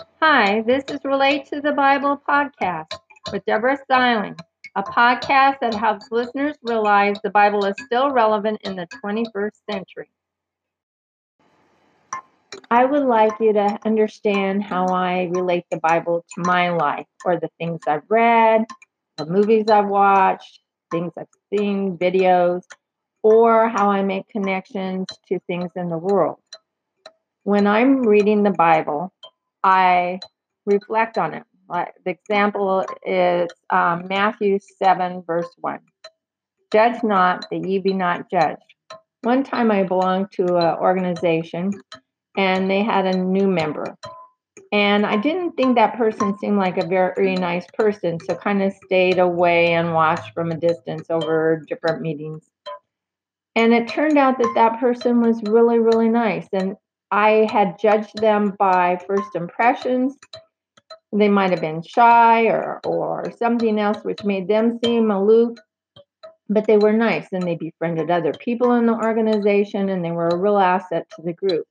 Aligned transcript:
Hi, 0.00 0.62
this 0.62 0.84
is 0.88 1.00
Relate 1.04 1.46
to 1.46 1.60
the 1.60 1.72
Bible 1.72 2.20
podcast 2.26 2.92
with 3.32 3.44
Deborah 3.44 3.76
Styling, 3.84 4.34
a 4.74 4.82
podcast 4.82 5.60
that 5.60 5.74
helps 5.74 6.10
listeners 6.10 6.56
realize 6.62 7.16
the 7.22 7.30
Bible 7.30 7.64
is 7.66 7.74
still 7.84 8.10
relevant 8.10 8.60
in 8.62 8.76
the 8.76 8.86
21st 9.04 9.50
century. 9.70 10.10
I 12.70 12.84
would 12.84 13.04
like 13.04 13.32
you 13.40 13.52
to 13.52 13.78
understand 13.84 14.62
how 14.62 14.86
I 14.86 15.30
relate 15.32 15.64
the 15.70 15.78
Bible 15.78 16.24
to 16.34 16.42
my 16.42 16.70
life 16.70 17.06
or 17.24 17.38
the 17.38 17.50
things 17.58 17.80
I've 17.86 18.08
read, 18.08 18.64
the 19.18 19.26
movies 19.26 19.68
I've 19.68 19.88
watched, 19.88 20.60
things 20.90 21.12
I've 21.18 21.26
seen, 21.52 21.98
videos, 21.98 22.62
or 23.22 23.68
how 23.68 23.90
I 23.90 24.02
make 24.02 24.28
connections 24.28 25.06
to 25.28 25.38
things 25.40 25.72
in 25.76 25.88
the 25.88 25.98
world. 25.98 26.38
When 27.42 27.66
I'm 27.66 28.02
reading 28.02 28.42
the 28.42 28.50
Bible, 28.50 29.12
I 29.62 30.20
reflect 30.66 31.18
on 31.18 31.34
it. 31.34 31.44
The 31.68 32.10
example 32.10 32.84
is 33.04 33.48
um, 33.70 34.06
Matthew 34.08 34.58
7, 34.82 35.22
verse 35.26 35.48
1. 35.58 35.78
Judge 36.72 37.02
not 37.02 37.46
that 37.50 37.66
ye 37.66 37.78
be 37.78 37.92
not 37.92 38.30
judged. 38.30 38.62
One 39.22 39.44
time 39.44 39.70
I 39.70 39.82
belonged 39.82 40.32
to 40.32 40.56
an 40.56 40.78
organization 40.78 41.72
and 42.36 42.70
they 42.70 42.82
had 42.82 43.06
a 43.06 43.16
new 43.16 43.48
member. 43.48 43.96
And 44.72 45.04
I 45.04 45.16
didn't 45.16 45.52
think 45.52 45.74
that 45.74 45.96
person 45.96 46.38
seemed 46.38 46.56
like 46.56 46.78
a 46.78 46.86
very 46.86 47.34
nice 47.34 47.66
person, 47.74 48.18
so 48.20 48.36
kind 48.36 48.62
of 48.62 48.72
stayed 48.84 49.18
away 49.18 49.72
and 49.72 49.92
watched 49.92 50.32
from 50.32 50.52
a 50.52 50.56
distance 50.56 51.10
over 51.10 51.64
different 51.68 52.02
meetings. 52.02 52.48
And 53.56 53.74
it 53.74 53.88
turned 53.88 54.16
out 54.16 54.38
that 54.38 54.52
that 54.54 54.78
person 54.78 55.20
was 55.20 55.42
really, 55.42 55.80
really 55.80 56.08
nice. 56.08 56.46
And 56.52 56.76
I 57.10 57.48
had 57.50 57.78
judged 57.78 58.16
them 58.16 58.54
by 58.58 59.00
first 59.06 59.34
impressions. 59.34 60.16
They 61.12 61.28
might 61.28 61.50
have 61.50 61.60
been 61.60 61.82
shy 61.82 62.44
or, 62.44 62.80
or 62.84 63.32
something 63.36 63.80
else 63.80 64.04
which 64.04 64.24
made 64.24 64.46
them 64.46 64.78
seem 64.84 65.10
aloof, 65.10 65.58
but 66.48 66.66
they 66.66 66.76
were 66.76 66.92
nice 66.92 67.26
and 67.32 67.42
they 67.42 67.56
befriended 67.56 68.10
other 68.10 68.32
people 68.32 68.72
in 68.72 68.86
the 68.86 68.94
organization 68.94 69.88
and 69.88 70.04
they 70.04 70.12
were 70.12 70.28
a 70.28 70.36
real 70.36 70.58
asset 70.58 71.06
to 71.16 71.22
the 71.22 71.32
group. 71.32 71.66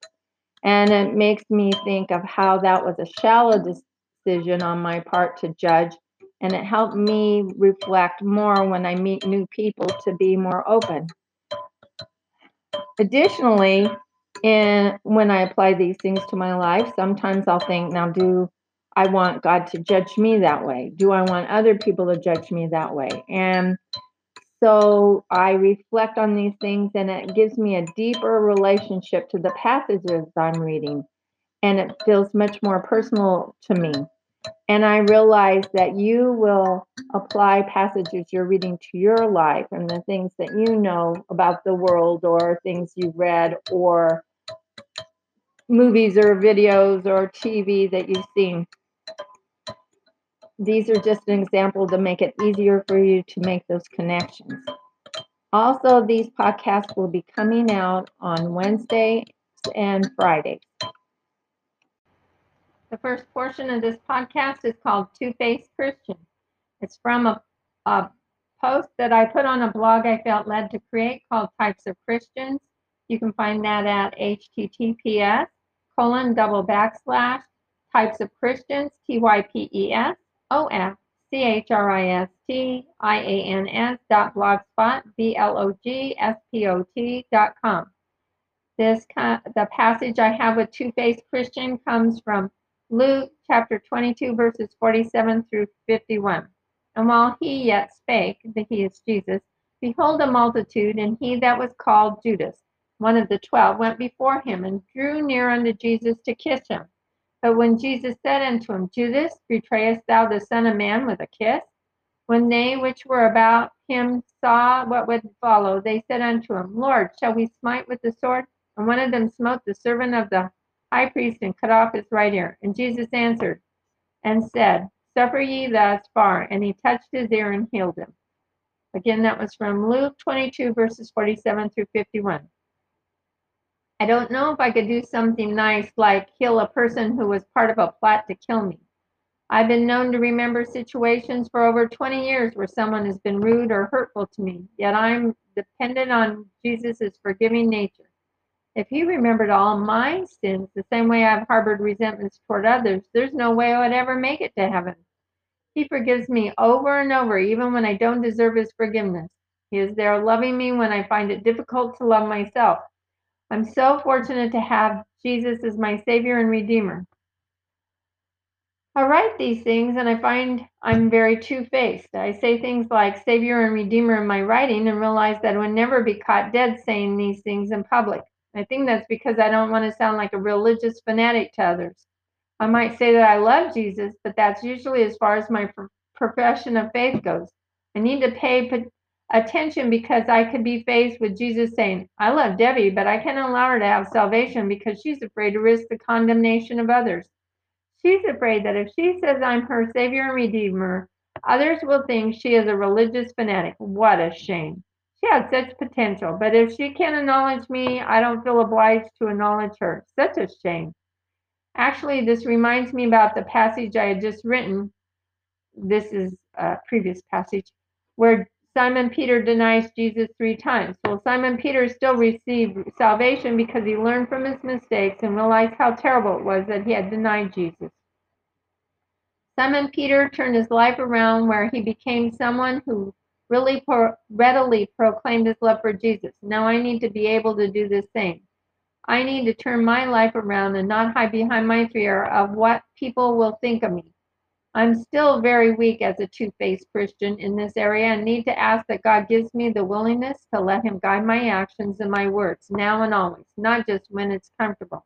And 0.64 0.92
it 0.92 1.16
makes 1.16 1.44
me 1.50 1.72
think 1.86 2.12
of 2.12 2.22
how 2.24 2.58
that 2.60 2.84
was 2.84 2.96
a 3.00 3.22
shallow 3.22 3.64
decision 3.64 4.62
on 4.62 4.82
my 4.82 5.00
part 5.00 5.38
to 5.38 5.56
judge. 5.58 5.96
And 6.42 6.54
it 6.54 6.66
helped 6.66 6.96
me 6.96 7.44
reflect 7.58 8.22
more 8.24 8.68
when 8.68 8.86
I 8.86 8.96
meet 8.96 9.26
new 9.26 9.46
people 9.48 9.88
to 10.04 10.16
be 10.16 10.36
more 10.36 10.68
open. 10.68 11.08
Additionally, 13.00 13.90
and 14.44 14.98
when 15.04 15.32
I 15.32 15.42
apply 15.42 15.74
these 15.74 15.98
things 16.02 16.20
to 16.30 16.36
my 16.36 16.56
life, 16.56 16.92
sometimes 16.96 17.48
I'll 17.48 17.60
think, 17.60 17.92
now, 17.92 18.10
do 18.10 18.50
I 18.96 19.08
want 19.08 19.42
God 19.42 19.68
to 19.68 19.80
judge 19.80 20.18
me 20.18 20.40
that 20.40 20.66
way? 20.66 20.92
Do 20.96 21.12
I 21.12 21.22
want 21.22 21.50
other 21.50 21.78
people 21.78 22.08
to 22.08 22.20
judge 22.20 22.52
me 22.52 22.68
that 22.68 22.94
way? 22.94 23.24
And 23.30 23.78
so 24.62 25.26
I 25.32 25.52
reflect 25.52 26.18
on 26.18 26.36
these 26.36 26.54
things, 26.60 26.92
and 26.96 27.10
it 27.10 27.34
gives 27.36 27.58
me 27.58 27.76
a 27.76 27.86
deeper 27.96 28.42
relationship 28.42 29.30
to 29.30 29.38
the 29.38 29.52
passages 29.52 30.26
I'm 30.38 30.60
reading, 30.60 31.04
and 31.64 31.80
it 31.80 31.96
feels 32.06 32.34
much 32.34 32.60
more 32.62 32.82
personal 32.84 33.56
to 33.72 33.76
me. 33.76 33.94
And 34.68 34.86
I 34.86 35.00
realize 35.00 35.64
that 35.74 35.98
you 35.98 36.32
will 36.32 36.88
apply 37.14 37.64
passages 37.64 38.26
you're 38.32 38.46
reading 38.46 38.78
to 38.78 38.98
your 38.98 39.30
life 39.30 39.66
and 39.72 39.90
the 39.90 40.02
things 40.02 40.32
that 40.40 40.50
you 40.56 40.76
know 40.76 41.16
about 41.30 41.64
the 41.64 41.74
world 41.74 42.24
or 42.24 42.60
things 42.64 42.94
you've 42.96 43.18
read 43.18 43.56
or 43.72 44.24
movies 45.70 46.18
or 46.18 46.36
videos 46.36 47.06
or 47.06 47.30
TV 47.30 47.90
that 47.92 48.10
you've 48.10 48.26
seen. 48.36 48.66
These 50.58 50.90
are 50.90 51.00
just 51.00 51.22
an 51.28 51.42
example 51.42 51.88
to 51.88 51.98
make 51.98 52.22
it 52.22 52.34
easier 52.44 52.84
for 52.88 53.02
you 53.02 53.24
to 53.24 53.40
make 53.42 53.64
those 53.68 53.88
connections. 53.88 54.66
Also, 55.54 56.06
these 56.06 56.30
podcasts 56.30 56.98
will 56.98 57.08
be 57.08 57.24
coming 57.34 57.72
out 57.72 58.10
on 58.20 58.54
Wednesday 58.54 59.26
and 59.76 60.10
Friday. 60.16 60.60
The 62.90 62.98
first 62.98 63.26
portion 63.34 63.70
of 63.70 63.82
this 63.82 63.98
podcast 64.10 64.66
is 64.66 64.76
called 64.84 65.08
Two 65.18 65.34
Faced 65.38 65.70
Christian. 65.76 66.18
It's 66.82 67.00
from 67.02 67.28
a, 67.28 67.42
a 67.86 68.10
post 68.64 68.90
that 68.98 69.14
I 69.14 69.26
put 69.26 69.46
on 69.46 69.62
a 69.62 69.72
blog 69.72 70.06
I 70.06 70.22
felt 70.24 70.48
led 70.48 70.72
to 70.72 70.82
create 70.90 71.22
called 71.32 71.50
Types 71.60 71.86
of 71.86 71.96
Christians. 72.08 72.60
You 73.08 73.20
can 73.20 73.34
find 73.34 73.64
that 73.64 73.86
at 73.86 74.18
https 74.18 75.48
colon 76.00 76.34
double 76.34 76.66
backslash 76.66 77.42
types 77.92 78.22
of 78.22 78.30
Christians, 78.40 78.90
T 79.06 79.20
Y 79.20 79.42
P 79.42 79.70
E 79.74 79.92
S 79.92 80.16
O 80.50 80.68
F 80.68 80.96
C 81.30 81.44
H 81.44 81.72
R 81.72 81.92
I 81.92 82.08
S 82.08 82.30
T 82.50 82.88
I 83.02 83.18
A 83.18 83.44
N 83.44 83.68
S 83.68 84.00
dot 84.10 84.34
blogspot 84.34 85.04
B 85.18 85.36
L 85.36 85.58
O 85.58 85.78
G 85.84 86.16
S 86.18 86.38
P 86.52 86.68
O 86.68 86.86
T 86.96 87.26
dot 87.34 87.54
com. 87.62 87.88
This 88.78 89.06
the 89.18 89.68
passage 89.76 90.20
I 90.20 90.30
have 90.30 90.56
with 90.56 90.72
two 90.72 90.94
faced 90.94 91.24
Christian 91.30 91.78
comes 91.80 92.22
from 92.22 92.50
Luke 92.90 93.32
chapter 93.46 93.84
22, 93.86 94.36
verses 94.36 94.70
47 94.80 95.46
through 95.50 95.68
51. 95.88 96.48
And 96.96 97.08
while 97.10 97.36
he 97.42 97.66
yet 97.66 97.94
spake, 97.94 98.38
that 98.56 98.68
he 98.70 98.86
is 98.86 99.02
Jesus, 99.06 99.42
behold, 99.82 100.22
a 100.22 100.32
multitude, 100.32 100.98
and 100.98 101.18
he 101.20 101.36
that 101.42 101.60
was 101.60 101.74
called 101.78 102.24
Judas, 102.24 102.58
one 103.00 103.18
of 103.18 103.28
the 103.28 103.40
twelve, 103.40 103.80
went 103.80 103.98
before 103.98 104.42
him 104.42 104.64
and 104.64 104.84
drew 104.94 105.22
near 105.22 105.50
unto 105.50 105.74
Jesus 105.74 106.16
to 106.26 106.36
kiss 106.36 106.62
him. 106.70 106.84
But 107.42 107.58
when 107.58 107.78
Jesus 107.80 108.16
said 108.22 108.42
unto 108.42 108.74
him, 108.74 108.90
Judas, 108.94 109.34
betrayest 109.48 110.02
thou 110.08 110.28
the 110.28 110.40
Son 110.40 110.68
of 110.68 110.76
Man 110.76 111.08
with 111.08 111.22
a 111.22 111.28
kiss? 111.28 111.64
When 112.28 112.48
they 112.48 112.78
which 112.78 113.06
were 113.06 113.26
about 113.26 113.72
him 113.88 114.22
saw 114.40 114.86
what 114.86 115.08
would 115.08 115.28
follow, 115.42 115.82
they 115.82 116.04
said 116.08 116.22
unto 116.22 116.54
him, 116.54 116.78
Lord, 116.78 117.10
shall 117.20 117.34
we 117.34 117.48
smite 117.60 117.88
with 117.88 118.02
the 118.02 118.12
sword? 118.12 118.46
And 118.78 118.86
one 118.86 119.00
of 119.00 119.12
them 119.12 119.30
smote 119.30 119.62
the 119.66 119.74
servant 119.74 120.14
of 120.14 120.30
the 120.30 120.52
high 120.92 121.10
priest 121.10 121.40
and 121.42 121.58
cut 121.58 121.72
off 121.72 121.94
his 121.94 122.06
right 122.12 122.34
ear. 122.34 122.58
And 122.62 122.76
Jesus 122.76 123.08
answered 123.14 123.62
and 124.24 124.44
said, 124.44 124.90
Suffer 125.18 125.40
ye 125.40 125.68
thus 125.68 126.06
far. 126.14 126.48
And 126.52 126.64
he 126.64 126.74
touched 126.74 127.08
his 127.12 127.32
ear 127.32 127.52
and 127.52 127.68
healed 127.72 127.98
him. 127.98 128.14
Again, 128.94 129.24
that 129.24 129.40
was 129.40 129.56
from 129.56 129.90
Luke 129.90 130.18
22, 130.20 130.74
verses 130.74 131.12
47 131.12 131.70
through 131.70 131.88
51. 131.94 132.48
I 134.02 134.06
don't 134.06 134.32
know 134.32 134.52
if 134.52 134.60
I 134.62 134.72
could 134.72 134.88
do 134.88 135.02
something 135.04 135.54
nice 135.54 135.92
like 135.98 136.30
kill 136.38 136.62
a 136.62 136.70
person 136.70 137.18
who 137.18 137.28
was 137.28 137.44
part 137.54 137.70
of 137.70 137.78
a 137.78 137.94
plot 138.00 138.26
to 138.28 138.36
kill 138.36 138.66
me. 138.66 138.80
I've 139.50 139.68
been 139.68 139.86
known 139.86 140.12
to 140.14 140.20
remember 140.20 140.64
situations 140.64 141.50
for 141.52 141.66
over 141.66 141.88
20 141.88 142.26
years 142.26 142.56
where 142.56 142.68
someone 142.68 143.06
has 143.06 143.20
been 143.20 143.42
rude 143.42 143.72
or 143.72 143.90
hurtful 143.92 144.28
to 144.28 144.42
me, 144.42 144.64
yet 144.78 144.94
I'm 144.94 145.36
dependent 145.56 146.12
on 146.12 146.46
Jesus' 146.64 147.18
forgiving 147.22 147.68
nature. 147.70 148.10
If 148.76 148.88
he 148.88 149.04
remembered 149.04 149.50
all 149.50 149.78
my 149.78 150.24
sins 150.24 150.70
the 150.76 150.86
same 150.94 151.10
way 151.10 151.26
I've 151.26 151.48
harbored 151.48 151.82
resentments 151.82 152.40
toward 152.48 152.66
others, 152.66 153.04
there's 153.14 153.34
no 153.34 153.52
way 153.52 153.74
I 153.74 153.82
would 153.82 153.94
ever 153.94 154.16
make 154.16 154.40
it 154.40 154.54
to 154.58 154.70
heaven. 154.70 154.96
He 155.74 155.88
forgives 155.90 156.30
me 156.30 156.54
over 156.58 157.02
and 157.02 157.12
over, 157.12 157.38
even 157.38 157.74
when 157.74 157.84
I 157.84 157.96
don't 157.96 158.22
deserve 158.22 158.56
his 158.56 158.72
forgiveness. 158.78 159.30
He 159.72 159.80
is 159.80 159.96
there 159.96 160.24
loving 160.24 160.58
me 160.58 160.72
when 160.72 160.94
I 160.94 161.04
find 161.04 161.32
it 161.32 161.44
difficult 161.44 161.98
to 161.98 162.06
love 162.06 162.30
myself. 162.30 162.80
I'm 163.52 163.66
so 163.66 164.00
fortunate 164.00 164.52
to 164.52 164.60
have 164.60 165.04
Jesus 165.24 165.64
as 165.64 165.78
my 165.78 166.02
Savior 166.06 166.38
and 166.38 166.50
Redeemer. 166.50 167.06
I 168.96 169.04
write 169.04 169.38
these 169.38 169.64
things 169.64 169.96
and 169.98 170.10
I 170.10 170.18
find 170.20 170.68
I'm 170.82 171.10
very 171.10 171.38
two 171.38 171.66
faced. 171.66 172.14
I 172.14 172.34
say 172.34 172.60
things 172.60 172.88
like 172.92 173.24
Savior 173.24 173.62
and 173.62 173.74
Redeemer 173.74 174.22
in 174.22 174.28
my 174.28 174.42
writing 174.42 174.88
and 174.88 175.00
realize 175.00 175.38
that 175.42 175.56
I 175.56 175.58
would 175.58 175.72
never 175.72 176.04
be 176.04 176.16
caught 176.16 176.54
dead 176.54 176.80
saying 176.86 177.16
these 177.16 177.42
things 177.42 177.72
in 177.72 177.84
public. 177.84 178.22
I 178.56 178.66
think 178.66 178.88
that's 178.88 179.06
because 179.08 179.40
I 179.40 179.50
don't 179.50 179.72
want 179.72 179.86
to 179.86 179.98
sound 179.98 180.18
like 180.18 180.34
a 180.34 180.40
religious 180.40 181.00
fanatic 181.02 181.54
to 181.54 181.64
others. 181.64 181.96
I 182.60 182.68
might 182.68 182.98
say 182.98 183.14
that 183.14 183.30
I 183.30 183.38
love 183.38 183.74
Jesus, 183.74 184.16
but 184.24 184.36
that's 184.36 184.64
usually 184.64 185.04
as 185.04 185.18
far 185.18 185.38
as 185.38 185.50
my 185.50 185.72
profession 186.16 186.76
of 186.76 186.92
faith 186.92 187.24
goes. 187.24 187.48
I 187.96 188.00
need 188.00 188.22
to 188.22 188.32
pay 188.32 188.70
attention 189.32 189.90
because 189.90 190.24
I 190.28 190.44
could 190.44 190.64
be 190.64 190.84
faced 190.84 191.20
with 191.22 191.38
Jesus 191.38 191.76
saying, 191.76 192.10
I 192.18 192.32
love 192.32 192.58
Debbie, 192.58 192.90
but 192.90 193.08
I 193.08 193.18
can't 193.18 193.38
allow 193.38 193.70
her 193.70 193.80
to 193.80 193.86
have 193.86 194.08
salvation 194.08 194.68
because 194.68 195.02
she's 195.02 195.22
afraid 195.22 195.52
to 195.52 195.60
risk 195.60 195.86
the 195.90 195.98
condemnation 196.00 196.80
of 196.80 196.90
others. 196.90 197.28
She's 198.02 198.24
afraid 198.26 198.66
that 198.66 198.76
if 198.76 198.90
she 198.96 199.20
says 199.20 199.42
I'm 199.44 199.64
her 199.64 199.90
Savior 199.94 200.24
and 200.24 200.36
Redeemer, 200.36 201.08
others 201.48 201.80
will 201.84 202.04
think 202.08 202.36
she 202.36 202.56
is 202.56 202.68
a 202.68 202.76
religious 202.76 203.32
fanatic. 203.34 203.76
What 203.78 204.20
a 204.20 204.34
shame. 204.34 204.84
She 205.20 205.30
has 205.30 205.50
such 205.52 205.78
potential, 205.78 206.38
but 206.40 206.56
if 206.56 206.74
she 206.76 206.94
can't 206.94 207.16
acknowledge 207.16 207.70
me, 207.70 208.00
I 208.00 208.22
don't 208.22 208.42
feel 208.42 208.62
obliged 208.62 209.10
to 209.18 209.28
acknowledge 209.28 209.78
her. 209.82 210.06
Such 210.16 210.38
a 210.38 210.48
shame. 210.64 210.94
Actually, 211.76 212.26
this 212.26 212.46
reminds 212.46 212.94
me 212.94 213.06
about 213.06 213.36
the 213.36 213.44
passage 213.44 213.96
I 213.96 214.06
had 214.06 214.22
just 214.22 214.46
written. 214.46 214.92
This 215.76 216.14
is 216.14 216.36
a 216.58 216.78
previous 216.88 217.22
passage 217.30 217.72
where 218.16 218.50
Simon 218.80 219.10
Peter 219.10 219.42
denies 219.42 219.92
Jesus 219.94 220.30
three 220.38 220.56
times. 220.56 220.96
Well, 221.04 221.22
Simon 221.26 221.58
Peter 221.58 221.90
still 221.90 222.16
received 222.16 222.78
salvation 222.98 223.58
because 223.58 223.84
he 223.84 223.98
learned 223.98 224.30
from 224.30 224.46
his 224.46 224.64
mistakes 224.64 225.22
and 225.22 225.36
realized 225.36 225.74
how 225.78 225.96
terrible 225.96 226.38
it 226.38 226.46
was 226.46 226.66
that 226.70 226.86
he 226.86 226.94
had 226.94 227.10
denied 227.10 227.54
Jesus. 227.54 227.92
Simon 229.60 229.90
Peter 229.90 230.30
turned 230.30 230.56
his 230.56 230.72
life 230.72 230.98
around 230.98 231.50
where 231.50 231.70
he 231.74 231.82
became 231.82 232.32
someone 232.32 232.82
who 232.86 233.14
really 233.50 233.82
pro- 233.82 234.14
readily 234.30 234.90
proclaimed 234.96 235.48
his 235.48 235.58
love 235.60 235.82
for 235.82 235.92
Jesus. 235.92 236.32
Now 236.42 236.66
I 236.66 236.82
need 236.82 237.02
to 237.02 237.10
be 237.10 237.28
able 237.28 237.58
to 237.58 237.68
do 237.68 237.90
the 237.90 238.08
same. 238.16 238.44
I 239.10 239.24
need 239.24 239.44
to 239.44 239.54
turn 239.54 239.84
my 239.84 240.06
life 240.06 240.36
around 240.36 240.78
and 240.78 240.88
not 240.88 241.12
hide 241.18 241.34
behind 241.34 241.68
my 241.68 241.90
fear 241.90 242.24
of 242.24 242.52
what 242.52 242.84
people 242.96 243.36
will 243.36 243.58
think 243.60 243.84
of 243.84 243.92
me. 243.92 244.06
I'm 244.76 244.94
still 244.96 245.42
very 245.42 245.74
weak 245.74 246.02
as 246.04 246.20
a 246.20 246.28
two 246.28 246.52
faced 246.60 246.86
Christian 246.92 247.40
in 247.40 247.56
this 247.56 247.74
area 247.76 248.06
and 248.08 248.24
need 248.24 248.44
to 248.44 248.60
ask 248.60 248.86
that 248.88 249.02
God 249.02 249.28
gives 249.28 249.54
me 249.54 249.72
the 249.72 249.84
willingness 249.84 250.46
to 250.54 250.62
let 250.62 250.86
Him 250.86 251.00
guide 251.02 251.26
my 251.26 251.48
actions 251.48 252.00
and 252.00 252.12
my 252.12 252.28
words 252.28 252.68
now 252.70 253.02
and 253.02 253.14
always, 253.14 253.48
not 253.58 253.88
just 253.88 254.06
when 254.10 254.32
it's 254.32 254.52
comfortable. 254.60 255.06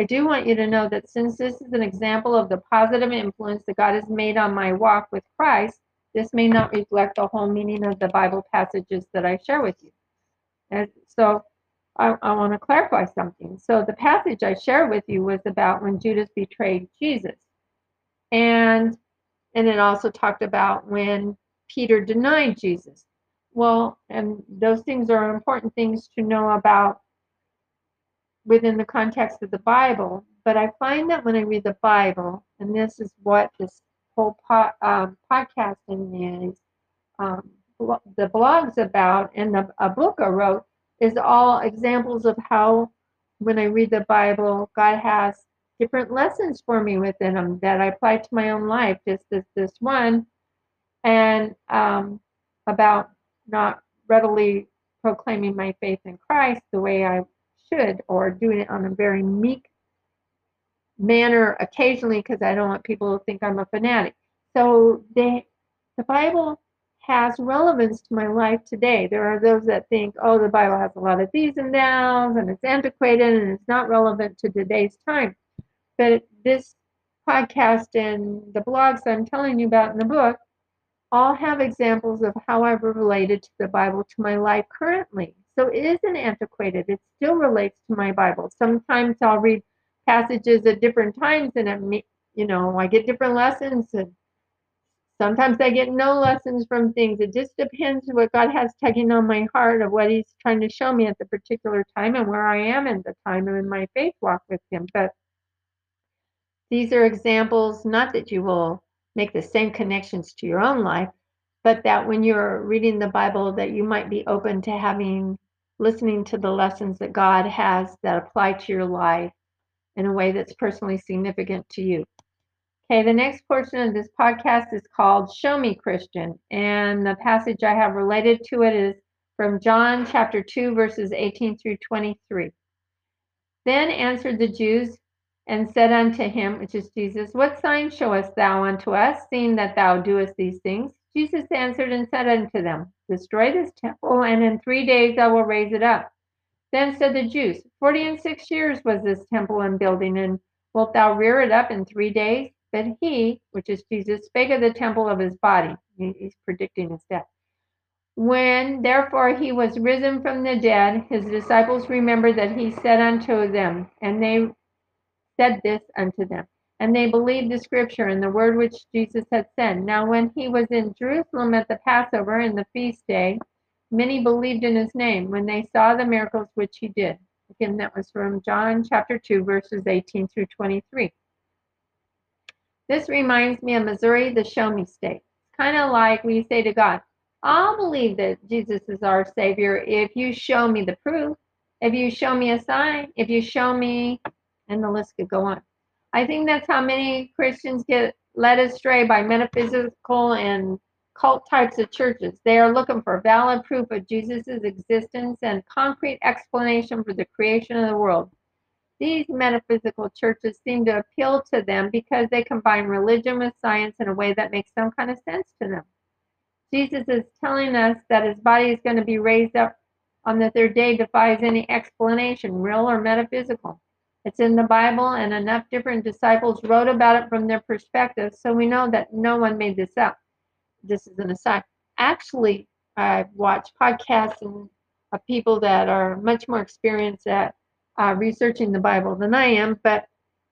I 0.00 0.04
do 0.04 0.26
want 0.26 0.46
you 0.46 0.54
to 0.54 0.66
know 0.66 0.88
that 0.88 1.10
since 1.10 1.36
this 1.36 1.60
is 1.60 1.72
an 1.72 1.82
example 1.82 2.34
of 2.34 2.48
the 2.48 2.62
positive 2.70 3.12
influence 3.12 3.62
that 3.66 3.76
God 3.76 3.94
has 3.94 4.08
made 4.08 4.36
on 4.36 4.54
my 4.54 4.72
walk 4.72 5.08
with 5.12 5.24
Christ, 5.36 5.80
this 6.14 6.32
may 6.32 6.48
not 6.48 6.72
reflect 6.72 7.16
the 7.16 7.26
whole 7.26 7.50
meaning 7.50 7.84
of 7.84 7.98
the 7.98 8.08
Bible 8.08 8.46
passages 8.52 9.04
that 9.12 9.26
I 9.26 9.38
share 9.44 9.60
with 9.60 9.76
you. 9.82 9.90
And 10.70 10.88
so 11.08 11.42
I, 11.98 12.14
I 12.22 12.32
want 12.32 12.52
to 12.52 12.58
clarify 12.58 13.04
something. 13.04 13.58
So 13.58 13.84
the 13.86 13.92
passage 13.94 14.42
I 14.42 14.54
shared 14.54 14.88
with 14.88 15.04
you 15.08 15.24
was 15.24 15.40
about 15.46 15.82
when 15.82 16.00
Judas 16.00 16.30
betrayed 16.34 16.88
Jesus. 16.98 17.36
And 18.32 18.96
and 19.54 19.66
it 19.66 19.78
also 19.78 20.10
talked 20.10 20.42
about 20.42 20.86
when 20.86 21.36
Peter 21.68 22.04
denied 22.04 22.58
Jesus. 22.58 23.04
Well, 23.52 23.98
and 24.08 24.42
those 24.48 24.82
things 24.82 25.10
are 25.10 25.34
important 25.34 25.74
things 25.74 26.08
to 26.16 26.22
know 26.22 26.50
about 26.50 27.00
within 28.44 28.76
the 28.76 28.84
context 28.84 29.42
of 29.42 29.50
the 29.50 29.58
Bible. 29.58 30.24
But 30.44 30.56
I 30.56 30.70
find 30.78 31.10
that 31.10 31.24
when 31.24 31.36
I 31.36 31.40
read 31.40 31.64
the 31.64 31.76
Bible, 31.82 32.44
and 32.60 32.74
this 32.74 33.00
is 33.00 33.12
what 33.22 33.50
this 33.58 33.82
whole 34.16 34.36
po- 34.46 34.70
um, 34.82 35.16
podcasting 35.30 36.50
is, 36.50 36.58
um, 37.18 37.50
the 37.78 38.28
blogs 38.28 38.78
about, 38.78 39.30
and 39.34 39.54
the, 39.54 39.68
a 39.78 39.88
book 39.88 40.16
I 40.18 40.28
wrote 40.28 40.64
is 41.00 41.16
all 41.16 41.60
examples 41.60 42.24
of 42.24 42.36
how, 42.48 42.90
when 43.38 43.58
I 43.58 43.64
read 43.64 43.90
the 43.90 44.06
Bible, 44.08 44.70
God 44.74 44.98
has 44.98 45.36
different 45.78 46.12
lessons 46.12 46.62
for 46.64 46.82
me 46.82 46.98
within 46.98 47.34
them 47.34 47.58
that 47.62 47.80
I 47.80 47.86
apply 47.86 48.18
to 48.18 48.28
my 48.34 48.50
own 48.50 48.66
life. 48.66 48.98
Just 49.06 49.24
as 49.32 49.44
this 49.54 49.72
one, 49.80 50.26
and 51.04 51.54
um, 51.68 52.20
about 52.66 53.10
not 53.46 53.80
readily 54.08 54.68
proclaiming 55.02 55.54
my 55.56 55.74
faith 55.80 56.00
in 56.04 56.18
Christ 56.18 56.62
the 56.72 56.80
way 56.80 57.04
I 57.06 57.22
should, 57.72 58.02
or 58.08 58.30
doing 58.30 58.60
it 58.60 58.70
on 58.70 58.84
a 58.84 58.90
very 58.90 59.22
meek 59.22 59.68
manner 60.98 61.56
occasionally 61.60 62.18
because 62.18 62.42
I 62.42 62.54
don't 62.54 62.68
want 62.68 62.84
people 62.84 63.18
to 63.18 63.24
think 63.24 63.42
I'm 63.42 63.58
a 63.58 63.66
fanatic. 63.66 64.14
So 64.56 65.04
they, 65.14 65.46
the 65.96 66.04
Bible 66.04 66.60
has 67.00 67.36
relevance 67.38 68.02
to 68.02 68.14
my 68.14 68.26
life 68.26 68.64
today. 68.64 69.06
There 69.06 69.26
are 69.26 69.40
those 69.40 69.64
that 69.66 69.88
think, 69.88 70.14
oh, 70.22 70.38
the 70.38 70.48
Bible 70.48 70.78
has 70.78 70.90
a 70.96 71.00
lot 71.00 71.20
of 71.20 71.30
these 71.32 71.56
and 71.56 71.72
downs 71.72 72.36
and 72.36 72.50
it's 72.50 72.64
antiquated 72.64 73.42
and 73.42 73.52
it's 73.52 73.68
not 73.68 73.88
relevant 73.88 74.38
to 74.38 74.50
today's 74.50 74.98
time. 75.08 75.34
But 75.98 76.22
this 76.44 76.74
podcast 77.28 77.88
and 77.94 78.42
the 78.54 78.60
blogs 78.60 79.00
I'm 79.06 79.26
telling 79.26 79.58
you 79.58 79.66
about 79.66 79.92
in 79.92 79.98
the 79.98 80.04
book 80.04 80.38
all 81.12 81.34
have 81.34 81.60
examples 81.60 82.22
of 82.22 82.34
how 82.46 82.62
I've 82.64 82.82
related 82.82 83.42
to 83.42 83.50
the 83.58 83.68
Bible 83.68 84.04
to 84.04 84.22
my 84.22 84.36
life 84.36 84.66
currently. 84.70 85.34
So 85.58 85.68
it 85.68 85.84
isn't 85.84 86.16
antiquated. 86.16 86.84
It 86.88 87.00
still 87.16 87.34
relates 87.34 87.76
to 87.90 87.96
my 87.96 88.12
Bible. 88.12 88.50
Sometimes 88.56 89.16
I'll 89.22 89.38
read 89.38 89.62
passages 90.06 90.64
at 90.66 90.80
different 90.80 91.18
times 91.20 91.52
and 91.56 91.68
it, 91.94 92.04
you 92.34 92.46
know, 92.46 92.78
I 92.78 92.86
get 92.86 93.06
different 93.06 93.34
lessons 93.34 93.88
and 93.94 94.12
sometimes 95.20 95.58
I 95.60 95.70
get 95.70 95.90
no 95.90 96.18
lessons 96.20 96.66
from 96.68 96.92
things. 96.92 97.20
It 97.20 97.32
just 97.32 97.56
depends 97.58 98.06
what 98.10 98.32
God 98.32 98.50
has 98.52 98.72
tugging 98.82 99.10
on 99.10 99.26
my 99.26 99.46
heart 99.54 99.82
of 99.82 99.90
what 99.90 100.10
he's 100.10 100.34
trying 100.40 100.60
to 100.60 100.70
show 100.70 100.92
me 100.92 101.06
at 101.06 101.18
the 101.18 101.26
particular 101.26 101.84
time 101.96 102.14
and 102.14 102.28
where 102.28 102.46
I 102.46 102.58
am 102.58 102.86
in 102.86 103.02
the 103.04 103.14
time 103.26 103.48
and 103.48 103.56
in 103.56 103.68
my 103.68 103.88
faith 103.94 104.14
walk 104.20 104.42
with 104.48 104.60
him. 104.70 104.86
But 104.94 105.10
these 106.70 106.92
are 106.92 107.04
examples, 107.04 107.84
not 107.84 108.12
that 108.12 108.30
you 108.30 108.42
will 108.42 108.82
make 109.16 109.32
the 109.32 109.42
same 109.42 109.70
connections 109.70 110.34
to 110.34 110.46
your 110.46 110.60
own 110.60 110.84
life, 110.84 111.08
but 111.64 111.82
that 111.84 112.06
when 112.06 112.22
you're 112.22 112.62
reading 112.62 112.98
the 112.98 113.08
Bible, 113.08 113.52
that 113.52 113.70
you 113.70 113.82
might 113.82 114.10
be 114.10 114.26
open 114.26 114.62
to 114.62 114.70
having 114.70 115.38
listening 115.78 116.24
to 116.24 116.38
the 116.38 116.50
lessons 116.50 116.98
that 116.98 117.12
God 117.12 117.46
has 117.46 117.96
that 118.02 118.18
apply 118.18 118.54
to 118.54 118.72
your 118.72 118.84
life 118.84 119.32
in 119.96 120.06
a 120.06 120.12
way 120.12 120.32
that's 120.32 120.54
personally 120.54 120.98
significant 120.98 121.68
to 121.70 121.82
you. 121.82 122.04
Okay, 122.90 123.02
the 123.02 123.12
next 123.12 123.46
portion 123.46 123.80
of 123.80 123.94
this 123.94 124.08
podcast 124.18 124.72
is 124.72 124.86
called 124.94 125.34
Show 125.34 125.58
Me 125.58 125.74
Christian, 125.74 126.38
and 126.50 127.06
the 127.06 127.16
passage 127.22 127.62
I 127.62 127.74
have 127.74 127.94
related 127.94 128.42
to 128.44 128.62
it 128.62 128.74
is 128.74 128.94
from 129.36 129.60
John 129.60 130.06
chapter 130.06 130.42
2, 130.42 130.74
verses 130.74 131.12
18 131.12 131.58
through 131.58 131.76
23. 131.86 132.50
Then 133.64 133.90
answered 133.90 134.38
the 134.38 134.48
Jews 134.48 134.96
and 135.48 135.70
said 135.72 135.90
unto 135.90 136.28
him, 136.28 136.58
which 136.58 136.74
is 136.74 136.90
Jesus, 136.90 137.30
What 137.32 137.60
sign 137.60 137.90
showest 137.90 138.34
thou 138.36 138.64
unto 138.64 138.92
us, 138.92 139.22
seeing 139.30 139.56
that 139.56 139.74
thou 139.74 140.00
doest 140.00 140.34
these 140.36 140.60
things? 140.60 140.92
Jesus 141.16 141.46
answered 141.50 141.90
and 141.90 142.06
said 142.08 142.28
unto 142.28 142.62
them, 142.62 142.92
Destroy 143.10 143.50
this 143.50 143.72
temple, 143.72 144.22
and 144.24 144.44
in 144.44 144.60
three 144.60 144.84
days 144.86 145.18
I 145.18 145.26
will 145.28 145.44
raise 145.44 145.72
it 145.72 145.82
up. 145.82 146.12
Then 146.70 146.96
said 146.96 147.16
the 147.16 147.26
Jews, 147.26 147.62
Forty 147.80 148.06
and 148.06 148.20
six 148.20 148.50
years 148.50 148.78
was 148.84 149.02
this 149.02 149.24
temple 149.32 149.62
in 149.62 149.78
building, 149.78 150.18
and 150.18 150.38
wilt 150.74 150.92
thou 150.92 151.14
rear 151.14 151.40
it 151.40 151.50
up 151.50 151.70
in 151.70 151.86
three 151.86 152.10
days? 152.10 152.50
But 152.70 152.84
he, 153.00 153.40
which 153.52 153.70
is 153.70 153.82
Jesus, 153.90 154.26
spake 154.26 154.50
of 154.50 154.60
the 154.60 154.72
temple 154.72 155.08
of 155.08 155.18
his 155.18 155.34
body. 155.38 155.74
He's 155.96 156.36
predicting 156.44 156.90
his 156.90 157.02
death. 157.10 157.26
When 158.16 158.82
therefore 158.82 159.34
he 159.34 159.52
was 159.52 159.78
risen 159.78 160.20
from 160.20 160.42
the 160.42 160.56
dead, 160.56 161.06
his 161.08 161.24
disciples 161.24 161.88
remembered 161.88 162.36
that 162.36 162.56
he 162.56 162.70
said 162.70 163.00
unto 163.00 163.50
them, 163.50 163.90
and 164.02 164.22
they 164.22 164.50
said 165.38 165.60
this 165.64 165.82
unto 165.96 166.26
them. 166.26 166.46
And 166.80 166.94
they 166.94 167.10
believed 167.10 167.50
the 167.50 167.58
scripture 167.58 168.06
and 168.06 168.22
the 168.22 168.30
word 168.30 168.56
which 168.56 168.74
Jesus 168.94 169.24
had 169.32 169.46
said. 169.58 169.82
Now, 169.82 170.06
when 170.06 170.30
he 170.36 170.48
was 170.48 170.66
in 170.70 170.94
Jerusalem 170.96 171.54
at 171.54 171.66
the 171.68 171.80
Passover 171.84 172.38
and 172.38 172.56
the 172.56 172.66
feast 172.72 173.02
day, 173.08 173.38
many 173.90 174.22
believed 174.22 174.64
in 174.64 174.76
his 174.76 174.94
name 174.94 175.30
when 175.30 175.46
they 175.46 175.68
saw 175.74 175.94
the 175.94 176.04
miracles 176.04 176.48
which 176.54 176.76
he 176.80 176.88
did. 176.88 177.18
Again, 177.50 177.78
that 177.78 177.96
was 177.96 178.10
from 178.10 178.42
John 178.44 178.84
chapter 178.84 179.18
2, 179.18 179.42
verses 179.42 179.82
18 179.86 180.28
through 180.28 180.46
23. 180.54 181.12
This 182.88 183.08
reminds 183.08 183.62
me 183.62 183.74
of 183.74 183.84
Missouri, 183.84 184.32
the 184.32 184.44
show 184.44 184.70
me 184.70 184.84
state. 184.86 185.22
It's 185.22 185.56
kind 185.56 185.76
of 185.76 185.90
like 185.90 186.24
we 186.24 186.46
say 186.48 186.62
to 186.62 186.72
God, 186.72 187.00
I'll 187.42 187.76
believe 187.76 188.16
that 188.18 188.38
Jesus 188.48 188.82
is 188.88 189.02
our 189.02 189.26
Savior 189.34 189.76
if 189.76 190.10
you 190.14 190.32
show 190.32 190.68
me 190.68 190.84
the 190.84 190.96
proof, 191.04 191.36
if 191.80 191.94
you 191.94 192.10
show 192.10 192.34
me 192.34 192.50
a 192.52 192.60
sign, 192.60 193.12
if 193.16 193.28
you 193.28 193.40
show 193.40 193.76
me 193.76 194.20
and 194.68 194.82
the 194.82 194.90
list 194.90 195.14
could 195.16 195.28
go 195.28 195.42
on. 195.42 195.60
I 196.12 196.26
think 196.26 196.46
that's 196.46 196.66
how 196.66 196.80
many 196.80 197.32
Christians 197.36 197.84
get 197.88 198.14
led 198.34 198.58
astray 198.58 199.04
by 199.04 199.22
metaphysical 199.22 200.34
and 200.34 200.78
cult 201.18 201.48
types 201.50 201.78
of 201.78 201.90
churches. 201.90 202.40
They 202.44 202.58
are 202.58 202.72
looking 202.72 203.02
for 203.02 203.20
valid 203.20 203.64
proof 203.64 203.90
of 203.90 204.06
Jesus' 204.08 204.46
existence 204.46 205.38
and 205.42 205.66
concrete 205.66 206.18
explanation 206.22 207.02
for 207.02 207.12
the 207.12 207.26
creation 207.26 207.76
of 207.76 207.88
the 207.88 207.96
world. 207.96 208.30
These 209.00 209.26
metaphysical 209.28 210.10
churches 210.10 210.60
seem 210.64 210.84
to 210.86 210.98
appeal 210.98 211.42
to 211.52 211.62
them 211.62 211.90
because 211.90 212.28
they 212.30 212.42
combine 212.42 212.86
religion 212.86 213.38
with 213.38 213.54
science 213.60 213.96
in 214.00 214.08
a 214.08 214.14
way 214.14 214.34
that 214.34 214.50
makes 214.50 214.72
some 214.72 214.90
kind 214.90 215.10
of 215.10 215.18
sense 215.18 215.52
to 215.62 215.68
them. 215.68 215.84
Jesus 216.72 217.04
is 217.08 217.24
telling 217.42 217.76
us 217.76 217.96
that 218.08 218.26
his 218.26 218.40
body 218.40 218.70
is 218.70 218.80
going 218.84 218.96
to 218.96 219.04
be 219.04 219.18
raised 219.18 219.56
up 219.56 219.76
on 220.24 220.38
the 220.38 220.50
third 220.50 220.74
day 220.74 220.96
defies 220.96 221.38
any 221.42 221.68
explanation, 221.70 222.52
real 222.52 222.88
or 222.90 223.00
metaphysical. 223.00 223.80
It's 224.24 224.40
in 224.40 224.56
the 224.56 224.64
Bible, 224.64 225.10
and 225.10 225.32
enough 225.32 225.64
different 225.70 226.04
disciples 226.04 226.60
wrote 226.64 226.88
about 226.88 227.22
it 227.22 227.28
from 227.28 227.46
their 227.46 227.60
perspective, 227.60 228.34
so 228.34 228.52
we 228.52 228.66
know 228.66 228.90
that 228.90 229.12
no 229.12 229.36
one 229.36 229.56
made 229.56 229.76
this 229.76 229.96
up. 229.96 230.18
This 230.82 231.06
is 231.06 231.18
an 231.18 231.30
aside. 231.30 231.64
Actually, 231.98 232.68
I've 232.96 233.30
watched 233.34 233.72
podcasts 233.80 234.42
of 235.12 235.26
people 235.26 235.60
that 235.60 235.88
are 235.88 236.16
much 236.16 236.46
more 236.48 236.60
experienced 236.60 237.26
at 237.26 237.54
uh, 237.98 238.14
researching 238.16 238.72
the 238.72 238.80
Bible 238.80 239.16
than 239.16 239.34
I 239.34 239.46
am, 239.46 239.78
but 239.82 240.06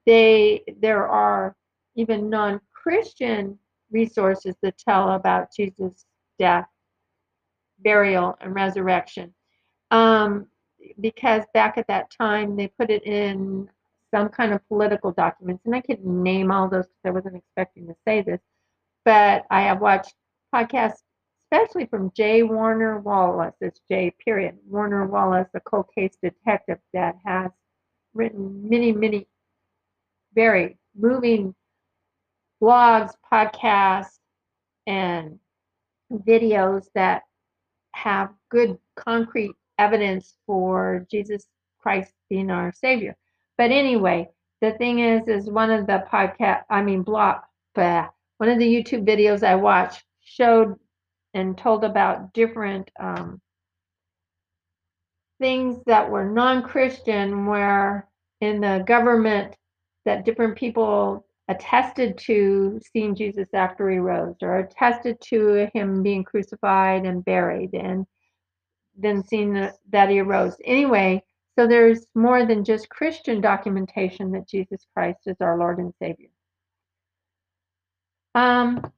they 0.06 0.62
there 0.80 1.06
are 1.06 1.56
even 1.96 2.30
non-Christian 2.30 3.58
resources 3.90 4.54
that 4.62 4.78
tell 4.78 5.10
about 5.10 5.48
Jesus' 5.54 6.06
death, 6.38 6.66
burial, 7.80 8.36
and 8.40 8.54
resurrection. 8.54 9.34
Um, 9.90 10.46
because 11.00 11.42
back 11.54 11.78
at 11.78 11.86
that 11.88 12.10
time 12.10 12.56
they 12.56 12.68
put 12.68 12.90
it 12.90 13.04
in 13.04 13.68
some 14.14 14.28
kind 14.28 14.52
of 14.52 14.66
political 14.68 15.12
documents, 15.12 15.62
and 15.64 15.74
I 15.74 15.80
could 15.80 16.04
name 16.04 16.50
all 16.50 16.68
those 16.68 16.86
because 16.86 17.00
I 17.04 17.10
wasn't 17.10 17.36
expecting 17.36 17.86
to 17.88 17.96
say 18.06 18.22
this, 18.22 18.40
but 19.04 19.44
I 19.50 19.62
have 19.62 19.80
watched 19.80 20.14
podcasts, 20.54 21.02
especially 21.50 21.86
from 21.86 22.12
Jay 22.16 22.42
Warner 22.42 22.98
Wallace. 23.00 23.54
It's 23.60 23.80
J. 23.90 24.14
Period. 24.24 24.56
Warner 24.68 25.06
Wallace, 25.06 25.48
a 25.54 25.60
cold 25.60 25.86
case 25.94 26.16
detective 26.22 26.78
that 26.92 27.16
has 27.24 27.50
written 28.14 28.68
many, 28.68 28.92
many 28.92 29.26
very 30.34 30.78
moving 30.98 31.54
blogs, 32.62 33.12
podcasts, 33.32 34.18
and 34.86 35.38
videos 36.12 36.86
that 36.94 37.22
have 37.92 38.30
good 38.50 38.78
concrete 38.94 39.54
evidence 39.78 40.34
for 40.46 41.06
Jesus 41.10 41.46
Christ 41.80 42.12
being 42.28 42.50
our 42.50 42.72
Savior. 42.72 43.16
But 43.58 43.70
anyway, 43.70 44.30
the 44.60 44.72
thing 44.72 45.00
is, 45.00 45.28
is 45.28 45.50
one 45.50 45.70
of 45.70 45.86
the 45.86 46.04
podcast, 46.10 46.62
I 46.70 46.82
mean, 46.82 47.02
blog, 47.02 47.42
bah, 47.74 48.08
one 48.38 48.48
of 48.48 48.58
the 48.58 48.66
YouTube 48.66 49.06
videos 49.06 49.42
I 49.42 49.54
watched 49.54 50.04
showed 50.20 50.76
and 51.34 51.56
told 51.56 51.84
about 51.84 52.32
different 52.32 52.90
um, 52.98 53.40
things 55.38 55.78
that 55.86 56.10
were 56.10 56.24
non-Christian, 56.24 57.46
where 57.46 58.08
in 58.40 58.60
the 58.60 58.82
government 58.86 59.54
that 60.04 60.24
different 60.24 60.56
people 60.56 61.26
attested 61.48 62.18
to 62.18 62.80
seeing 62.92 63.14
Jesus 63.14 63.48
after 63.52 63.90
he 63.90 63.98
rose, 63.98 64.36
or 64.42 64.58
attested 64.58 65.20
to 65.20 65.68
him 65.74 66.02
being 66.02 66.24
crucified 66.24 67.04
and 67.04 67.24
buried, 67.24 67.74
and 67.74 68.06
then 68.96 69.22
seeing 69.22 69.70
that 69.90 70.10
he 70.10 70.20
arose. 70.20 70.56
Anyway, 70.64 71.22
so 71.58 71.66
there's 71.66 72.06
more 72.14 72.44
than 72.44 72.64
just 72.64 72.88
Christian 72.88 73.40
documentation 73.40 74.30
that 74.32 74.48
Jesus 74.48 74.86
Christ 74.94 75.20
is 75.26 75.36
our 75.40 75.58
Lord 75.58 75.78
and 75.78 75.92
Savior. 75.98 76.28
Um, 78.34 78.92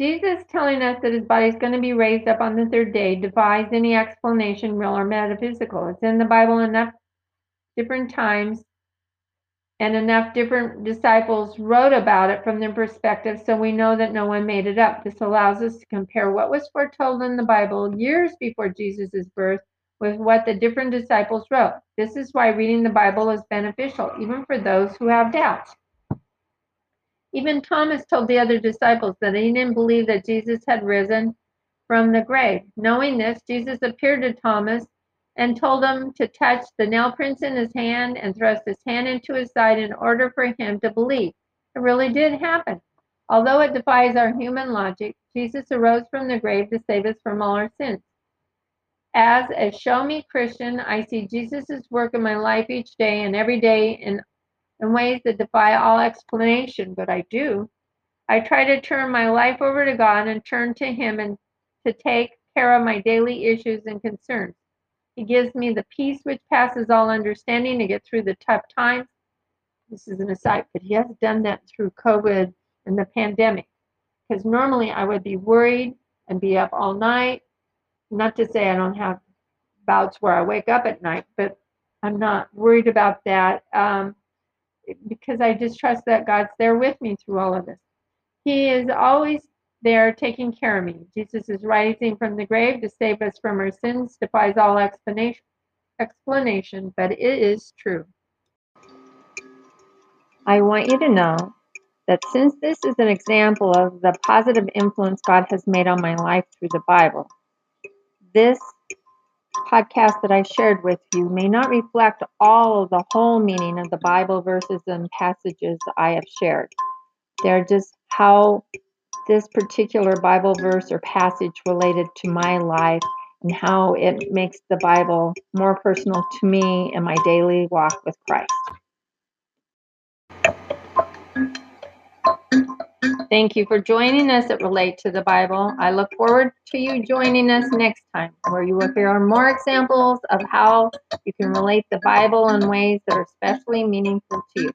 Jesus 0.00 0.44
telling 0.48 0.82
us 0.82 0.98
that 1.02 1.12
his 1.12 1.24
body 1.24 1.46
is 1.46 1.56
going 1.56 1.72
to 1.72 1.80
be 1.80 1.92
raised 1.92 2.28
up 2.28 2.40
on 2.40 2.56
the 2.56 2.66
third 2.66 2.92
day 2.92 3.14
defies 3.14 3.68
any 3.72 3.94
explanation, 3.94 4.76
real 4.76 4.96
or 4.96 5.04
metaphysical. 5.04 5.88
It's 5.88 6.02
in 6.02 6.18
the 6.18 6.24
Bible 6.24 6.58
enough 6.58 6.92
different 7.76 8.10
times 8.10 8.62
and 9.80 9.96
enough 9.96 10.34
different 10.34 10.84
disciples 10.84 11.58
wrote 11.58 11.92
about 11.92 12.30
it 12.30 12.44
from 12.44 12.60
their 12.60 12.72
perspective 12.72 13.42
so 13.44 13.56
we 13.56 13.72
know 13.72 13.96
that 13.96 14.12
no 14.12 14.26
one 14.26 14.46
made 14.46 14.66
it 14.66 14.78
up. 14.78 15.02
This 15.02 15.20
allows 15.20 15.62
us 15.62 15.76
to 15.78 15.86
compare 15.86 16.30
what 16.30 16.50
was 16.50 16.68
foretold 16.72 17.22
in 17.22 17.36
the 17.36 17.42
Bible 17.42 17.98
years 17.98 18.32
before 18.38 18.68
Jesus' 18.68 19.26
birth 19.34 19.60
with 20.00 20.16
what 20.16 20.44
the 20.44 20.54
different 20.54 20.90
disciples 20.90 21.46
wrote. 21.50 21.80
This 21.96 22.16
is 22.16 22.32
why 22.32 22.48
reading 22.48 22.82
the 22.82 22.90
Bible 22.90 23.30
is 23.30 23.42
beneficial, 23.50 24.12
even 24.20 24.44
for 24.44 24.58
those 24.58 24.96
who 24.96 25.08
have 25.08 25.32
doubts. 25.32 25.74
Even 27.32 27.60
Thomas 27.60 28.04
told 28.04 28.28
the 28.28 28.38
other 28.38 28.60
disciples 28.60 29.16
that 29.20 29.34
he 29.34 29.52
didn't 29.52 29.74
believe 29.74 30.06
that 30.06 30.24
Jesus 30.24 30.62
had 30.68 30.84
risen 30.84 31.34
from 31.88 32.12
the 32.12 32.22
grave. 32.22 32.62
Knowing 32.76 33.18
this, 33.18 33.40
Jesus 33.48 33.78
appeared 33.82 34.22
to 34.22 34.34
Thomas 34.34 34.86
and 35.36 35.56
told 35.56 35.84
him 35.84 36.12
to 36.14 36.28
touch 36.28 36.64
the 36.78 36.86
nail 36.86 37.12
prints 37.12 37.42
in 37.42 37.56
his 37.56 37.72
hand 37.74 38.16
and 38.16 38.36
thrust 38.36 38.62
his 38.66 38.78
hand 38.86 39.08
into 39.08 39.34
his 39.34 39.50
side 39.52 39.78
in 39.78 39.92
order 39.92 40.30
for 40.34 40.54
him 40.58 40.78
to 40.80 40.92
believe. 40.92 41.32
It 41.74 41.80
really 41.80 42.12
did 42.12 42.40
happen. 42.40 42.80
Although 43.28 43.60
it 43.60 43.74
defies 43.74 44.16
our 44.16 44.32
human 44.38 44.72
logic, 44.72 45.16
Jesus 45.36 45.66
arose 45.72 46.04
from 46.10 46.28
the 46.28 46.38
grave 46.38 46.70
to 46.70 46.80
save 46.88 47.06
us 47.06 47.16
from 47.22 47.42
all 47.42 47.56
our 47.56 47.70
sins. 47.80 48.00
As 49.14 49.48
a 49.56 49.70
show 49.70 50.04
me 50.04 50.24
Christian, 50.30 50.80
I 50.80 51.04
see 51.04 51.26
Jesus' 51.26 51.86
work 51.90 52.14
in 52.14 52.22
my 52.22 52.36
life 52.36 52.68
each 52.68 52.96
day 52.96 53.22
and 53.22 53.34
every 53.34 53.60
day 53.60 53.92
in, 53.92 54.20
in 54.80 54.92
ways 54.92 55.20
that 55.24 55.38
defy 55.38 55.76
all 55.76 56.00
explanation, 56.00 56.94
but 56.94 57.08
I 57.08 57.24
do. 57.30 57.70
I 58.28 58.40
try 58.40 58.64
to 58.64 58.80
turn 58.80 59.10
my 59.10 59.30
life 59.30 59.62
over 59.62 59.84
to 59.84 59.96
God 59.96 60.28
and 60.28 60.44
turn 60.44 60.74
to 60.74 60.86
Him 60.86 61.20
and 61.20 61.36
to 61.86 61.92
take 61.92 62.30
care 62.56 62.74
of 62.74 62.84
my 62.84 63.00
daily 63.00 63.46
issues 63.46 63.82
and 63.86 64.00
concerns. 64.02 64.54
He 65.16 65.24
gives 65.24 65.54
me 65.54 65.72
the 65.72 65.86
peace 65.94 66.20
which 66.24 66.40
passes 66.50 66.90
all 66.90 67.08
understanding 67.08 67.78
to 67.78 67.86
get 67.86 68.04
through 68.04 68.22
the 68.22 68.36
tough 68.36 68.62
times. 68.74 69.06
This 69.88 70.08
is 70.08 70.20
an 70.20 70.30
aside, 70.30 70.64
but 70.72 70.82
he 70.82 70.94
has 70.94 71.06
done 71.22 71.42
that 71.42 71.60
through 71.68 71.90
COVID 71.92 72.52
and 72.86 72.98
the 72.98 73.06
pandemic. 73.06 73.66
Because 74.28 74.44
normally 74.44 74.90
I 74.90 75.04
would 75.04 75.22
be 75.22 75.36
worried 75.36 75.94
and 76.28 76.40
be 76.40 76.56
up 76.56 76.70
all 76.72 76.94
night. 76.94 77.42
Not 78.10 78.34
to 78.36 78.46
say 78.46 78.70
I 78.70 78.76
don't 78.76 78.94
have 78.94 79.20
bouts 79.86 80.16
where 80.20 80.34
I 80.34 80.42
wake 80.42 80.68
up 80.68 80.86
at 80.86 81.02
night, 81.02 81.24
but 81.36 81.58
I'm 82.02 82.18
not 82.18 82.48
worried 82.52 82.88
about 82.88 83.24
that 83.24 83.64
um, 83.72 84.16
because 85.08 85.40
I 85.40 85.54
just 85.54 85.78
trust 85.78 86.04
that 86.06 86.26
God's 86.26 86.50
there 86.58 86.76
with 86.76 87.00
me 87.00 87.16
through 87.16 87.38
all 87.38 87.54
of 87.54 87.66
this. 87.66 87.78
He 88.44 88.68
is 88.68 88.88
always 88.88 89.42
there 89.84 90.12
taking 90.12 90.52
care 90.52 90.78
of 90.78 90.84
me. 90.84 91.06
Jesus 91.14 91.48
is 91.48 91.62
rising 91.62 92.16
from 92.16 92.36
the 92.36 92.46
grave 92.46 92.80
to 92.80 92.88
save 92.88 93.20
us 93.22 93.38
from 93.40 93.60
our 93.60 93.70
sins, 93.70 94.16
defies 94.20 94.56
all 94.56 94.78
explanation, 94.78 95.42
explanation, 96.00 96.92
but 96.96 97.12
it 97.12 97.20
is 97.20 97.72
true. 97.78 98.04
I 100.46 100.62
want 100.62 100.90
you 100.90 100.98
to 100.98 101.08
know 101.08 101.36
that 102.08 102.20
since 102.32 102.54
this 102.60 102.78
is 102.84 102.94
an 102.98 103.08
example 103.08 103.72
of 103.72 104.00
the 104.00 104.14
positive 104.26 104.68
influence 104.74 105.20
God 105.26 105.46
has 105.50 105.66
made 105.66 105.86
on 105.86 106.00
my 106.00 106.14
life 106.16 106.44
through 106.58 106.68
the 106.72 106.82
Bible, 106.86 107.28
this 108.34 108.58
podcast 109.70 110.20
that 110.22 110.32
I 110.32 110.42
shared 110.42 110.82
with 110.82 111.00
you 111.14 111.28
may 111.28 111.48
not 111.48 111.68
reflect 111.68 112.22
all 112.40 112.82
of 112.82 112.90
the 112.90 113.04
whole 113.12 113.38
meaning 113.38 113.78
of 113.78 113.90
the 113.90 113.98
Bible 113.98 114.42
verses 114.42 114.82
and 114.86 115.08
passages 115.10 115.78
I 115.96 116.10
have 116.10 116.24
shared. 116.40 116.72
They're 117.42 117.64
just 117.64 117.96
how 118.08 118.64
this 119.26 119.46
particular 119.48 120.16
Bible 120.16 120.54
verse 120.54 120.90
or 120.90 120.98
passage 121.00 121.60
related 121.66 122.06
to 122.16 122.30
my 122.30 122.58
life 122.58 123.02
and 123.42 123.52
how 123.52 123.94
it 123.94 124.32
makes 124.32 124.58
the 124.70 124.76
Bible 124.78 125.34
more 125.52 125.76
personal 125.76 126.24
to 126.40 126.46
me 126.46 126.92
in 126.94 127.02
my 127.02 127.16
daily 127.24 127.68
walk 127.70 128.04
with 128.04 128.16
Christ. 128.28 128.50
Thank 133.30 133.56
you 133.56 133.66
for 133.66 133.80
joining 133.80 134.30
us 134.30 134.50
at 134.50 134.62
Relate 134.62 134.98
to 134.98 135.10
the 135.10 135.22
Bible. 135.22 135.74
I 135.78 135.90
look 135.90 136.10
forward 136.16 136.52
to 136.68 136.78
you 136.78 137.02
joining 137.02 137.50
us 137.50 137.64
next 137.72 138.02
time, 138.14 138.32
where 138.48 138.62
you 138.62 138.76
will 138.76 138.92
hear 138.94 139.18
more 139.18 139.48
examples 139.48 140.20
of 140.30 140.40
how 140.50 140.90
you 141.24 141.32
can 141.40 141.52
relate 141.52 141.84
the 141.90 142.00
Bible 142.04 142.48
in 142.50 142.68
ways 142.68 143.00
that 143.06 143.16
are 143.16 143.22
especially 143.22 143.84
meaningful 143.84 144.42
to 144.56 144.62
you. 144.62 144.70